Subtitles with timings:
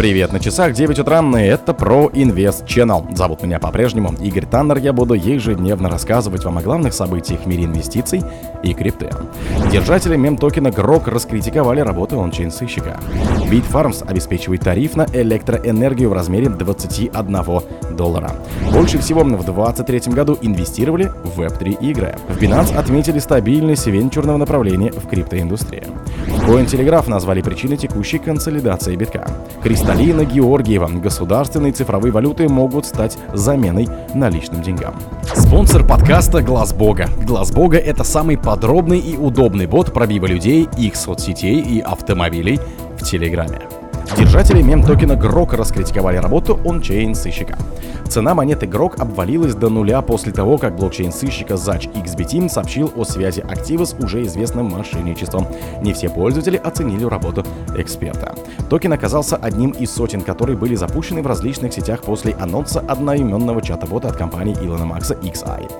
[0.00, 3.14] Привет, на часах 9 утра, и это про Инвест Channel.
[3.14, 7.64] Зовут меня по-прежнему Игорь Таннер, я буду ежедневно рассказывать вам о главных событиях в мире
[7.64, 8.22] инвестиций
[8.62, 9.10] и крипты.
[9.70, 12.98] Держатели мем-токена GROK раскритиковали работу ончейн-сыщика.
[13.50, 18.32] Bitfarms обеспечивает тариф на электроэнергию в размере 21 доллара.
[18.72, 22.16] Больше всего в 2023 году инвестировали в Web3 игры.
[22.30, 25.86] В Binance отметили стабильность венчурного направления в криптоиндустрии.
[26.46, 29.30] Cointelegraph назвали причиной текущей консолидации битка.
[29.90, 30.86] Кристаллина Георгиева.
[30.86, 34.94] Государственные цифровые валюты могут стать заменой наличным деньгам.
[35.34, 37.08] Спонсор подкаста Глаз Бога.
[37.26, 42.60] Глаз Бога это самый подробный и удобный бот пробива людей, их соцсетей и автомобилей
[43.00, 43.62] в Телеграме.
[44.16, 47.58] Держатели мем-токена Грок раскритиковали работу ончейн сыщика.
[48.10, 53.04] Цена монеты Грок обвалилась до нуля после того, как блокчейн сыщика Зач XBT сообщил о
[53.04, 55.46] связи актива с уже известным мошенничеством.
[55.80, 57.44] Не все пользователи оценили работу
[57.76, 58.34] эксперта.
[58.68, 64.08] Токен оказался одним из сотен, которые были запущены в различных сетях после анонса одноименного чата-бота
[64.08, 65.70] от компании Илона Макса XI.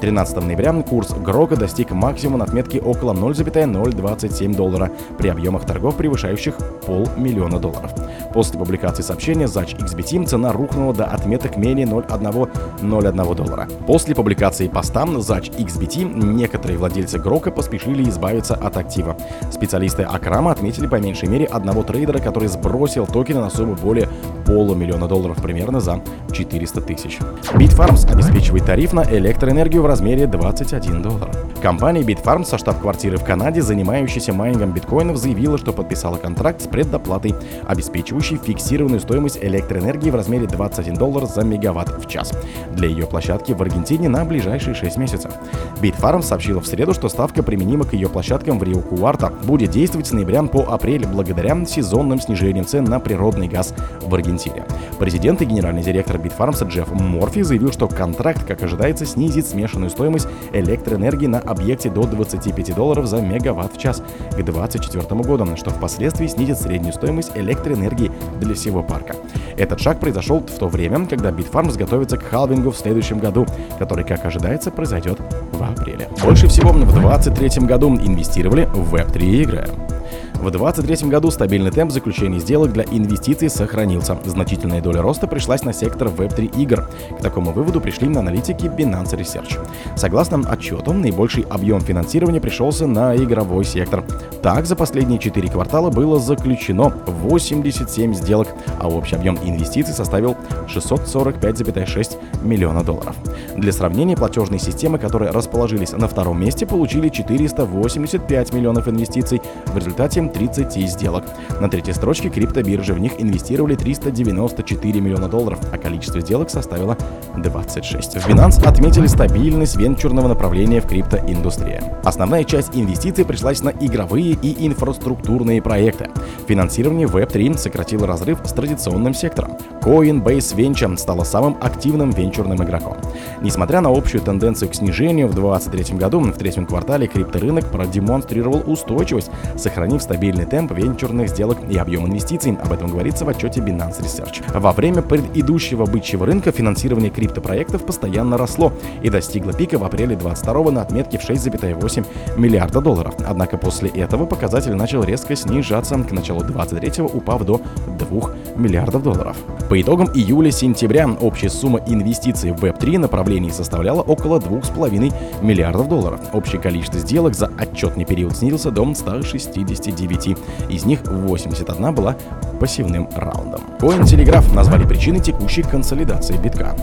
[0.00, 6.54] 13 ноября курс Грока достиг максимума отметки около 0,027 доллара при объемах торгов, превышающих
[6.86, 7.92] полмиллиона долларов.
[8.32, 13.68] После публикации сообщения Зач XBT цена рухнула до отметок менее 0,101 доллара.
[13.86, 19.16] После публикации поста Зач XBT некоторые владельцы Грока поспешили избавиться от актива.
[19.50, 24.08] Специалисты Акрама отметили по меньшей мере одного трейдера, который сбросил токены на сумму более
[24.50, 26.00] полумиллиона долларов примерно за
[26.32, 27.18] 400 тысяч.
[27.54, 31.30] Bitfarms обеспечивает тариф на электроэнергию в размере 21 доллар.
[31.62, 37.34] Компания Bitfarms со штаб-квартиры в Канаде, занимающаяся майнингом биткоинов, заявила, что подписала контракт с предоплатой,
[37.68, 42.32] обеспечивающий фиксированную стоимость электроэнергии в размере 21 доллар за мегаватт в час
[42.72, 45.32] для ее площадки в Аргентине на ближайшие 6 месяцев.
[45.80, 50.08] Bitfarms сообщила в среду, что ставка применима к ее площадкам в Рио Куарта будет действовать
[50.08, 54.39] с ноября по апрель благодаря сезонным снижениям цен на природный газ в Аргентине.
[54.98, 60.28] Президент и генеральный директор Bitfarms Джефф Морфи заявил, что контракт, как ожидается, снизит смешанную стоимость
[60.52, 66.26] электроэнергии на объекте до 25 долларов за мегаватт в час к 2024 году, что впоследствии
[66.26, 69.16] снизит среднюю стоимость электроэнергии для всего парка.
[69.56, 73.46] Этот шаг произошел в то время, когда Bitfarms готовится к халвингу в следующем году,
[73.78, 75.18] который, как ожидается, произойдет
[75.52, 76.08] в апреле.
[76.22, 79.66] Больше всего в 2023 году инвестировали в Web3 игры.
[80.40, 84.16] В 2023 году стабильный темп заключения сделок для инвестиций сохранился.
[84.24, 86.88] Значительная доля роста пришлась на сектор Web3 игр.
[87.18, 89.58] К такому выводу пришли на аналитики Binance Research.
[89.96, 94.02] Согласно отчету, наибольший объем финансирования пришелся на игровой сектор.
[94.42, 98.48] Так, за последние 4 квартала было заключено 87 сделок,
[98.78, 103.14] а общий объем инвестиций составил 645,6 миллиона долларов.
[103.58, 110.29] Для сравнения, платежные системы, которые расположились на втором месте, получили 485 миллионов инвестиций в результате
[110.30, 111.24] 30 сделок.
[111.60, 116.96] На третьей строчке криптобиржи, в них инвестировали 394 миллиона долларов, а количество сделок составило
[117.36, 118.16] 26.
[118.16, 121.82] В Binance отметили стабильность венчурного направления в криптоиндустрии.
[122.04, 126.10] Основная часть инвестиций пришлась на игровые и инфраструктурные проекты.
[126.46, 129.56] Финансирование Web3 сократило разрыв с традиционным сектором.
[129.82, 132.96] Coinbase Venture стала самым активным венчурным игроком.
[133.42, 139.30] Несмотря на общую тенденцию к снижению, в 2023 году в третьем квартале крипторынок продемонстрировал устойчивость,
[139.56, 142.56] сохранив стабильный темп венчурных сделок и объем инвестиций.
[142.62, 144.42] Об этом говорится в отчете Binance Research.
[144.58, 148.72] Во время предыдущего бычьего рынка финансирование криптопроектов постоянно росло
[149.02, 152.04] и достигло пика в апреле 22 на отметке в 6,8
[152.36, 153.14] миллиарда долларов.
[153.26, 157.60] Однако после этого показатель начал резко снижаться к началу 23 упав до
[157.98, 159.36] 2 миллиардов долларов.
[159.68, 166.20] По итогам июля-сентября общая сумма инвестиций в Web3 направлений составляла около 2,5 миллиардов долларов.
[166.32, 170.36] Общее количество сделок за отчетный период снизился до 169 9,
[170.68, 172.16] из них 81 была
[172.58, 173.62] пассивным раундом.
[173.80, 176.76] Cointelegraph назвали причиной текущей консолидации битка.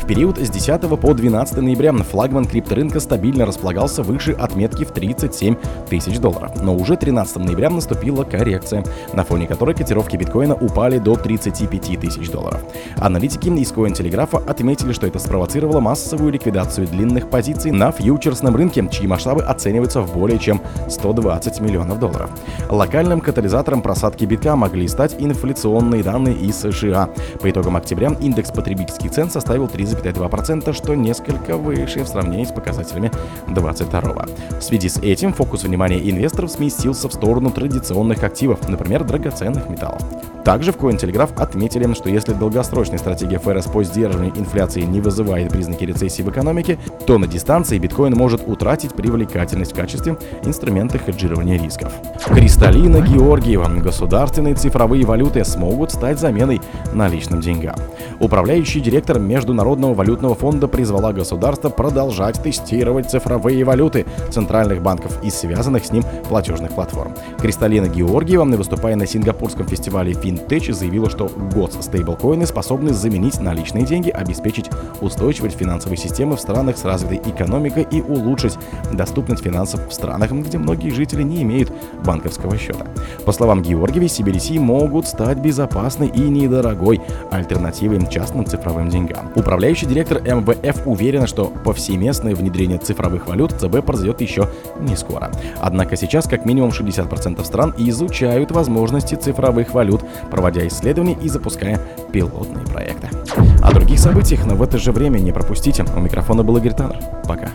[0.00, 5.56] В период с 10 по 12 ноября флагман крипторынка стабильно располагался выше отметки в 37
[5.88, 11.16] тысяч долларов, но уже 13 ноября наступила коррекция, на фоне которой котировки биткоина упали до
[11.16, 12.62] 35 тысяч долларов.
[12.96, 19.06] Аналитики из Cointelegraph отметили, что это спровоцировало массовую ликвидацию длинных позиций на фьючерсном рынке, чьи
[19.06, 22.30] масштабы оцениваются в более чем 120 миллионов долларов.
[22.68, 27.10] Локальным катализатором просадки битка могли стать инфляционные данные из США.
[27.40, 33.10] По итогам октября индекс потребительских цен составил 3,2%, что несколько выше в сравнении с показателями
[33.46, 34.26] 2022.
[34.58, 40.02] В связи с этим фокус внимания инвесторов сместился в сторону традиционных активов, например, драгоценных металлов.
[40.44, 45.84] Также в Cointelegraph отметили, что если долгосрочная стратегия ФРС по сдерживанию инфляции не вызывает признаки
[45.84, 51.92] рецессии в экономике, то на дистанции биткоин может утратить привлекательность в качестве инструмента хеджирования рисков.
[52.26, 53.68] Кристаллина Георгиева.
[53.80, 56.60] Государственные цифровые валюты смогут стать заменой
[56.92, 57.76] наличным деньгам.
[58.20, 65.84] Управляющий директор Международного валютного фонда призвала государство продолжать тестировать цифровые валюты центральных банков и связанных
[65.84, 67.14] с ним платежных платформ.
[67.38, 74.10] Кристаллина Георгиева, выступая на сингапурском фестивале FinTech, заявила, что GOTS стейблкоины способны заменить наличные деньги,
[74.10, 74.70] обеспечить
[75.00, 78.58] устойчивость финансовой системы в странах с развитой экономикой и улучшить
[78.92, 81.72] доступность финансов в странах, где многие жители не имеют
[82.08, 82.86] банковского счета.
[83.26, 89.30] По словам Георгиевой, CBDC могут стать безопасной и недорогой альтернативой частным цифровым деньгам.
[89.36, 94.48] Управляющий директор МВФ уверена, что повсеместное внедрение цифровых валют ЦБ произойдет еще
[94.80, 95.30] не скоро.
[95.60, 100.00] Однако сейчас как минимум 60% стран изучают возможности цифровых валют,
[100.30, 101.78] проводя исследования и запуская
[102.10, 103.08] пилотные проекты.
[103.62, 105.84] О других событиях, но в это же время не пропустите.
[105.94, 107.00] У микрофона был Игорь Таннер.
[107.26, 107.50] Пока.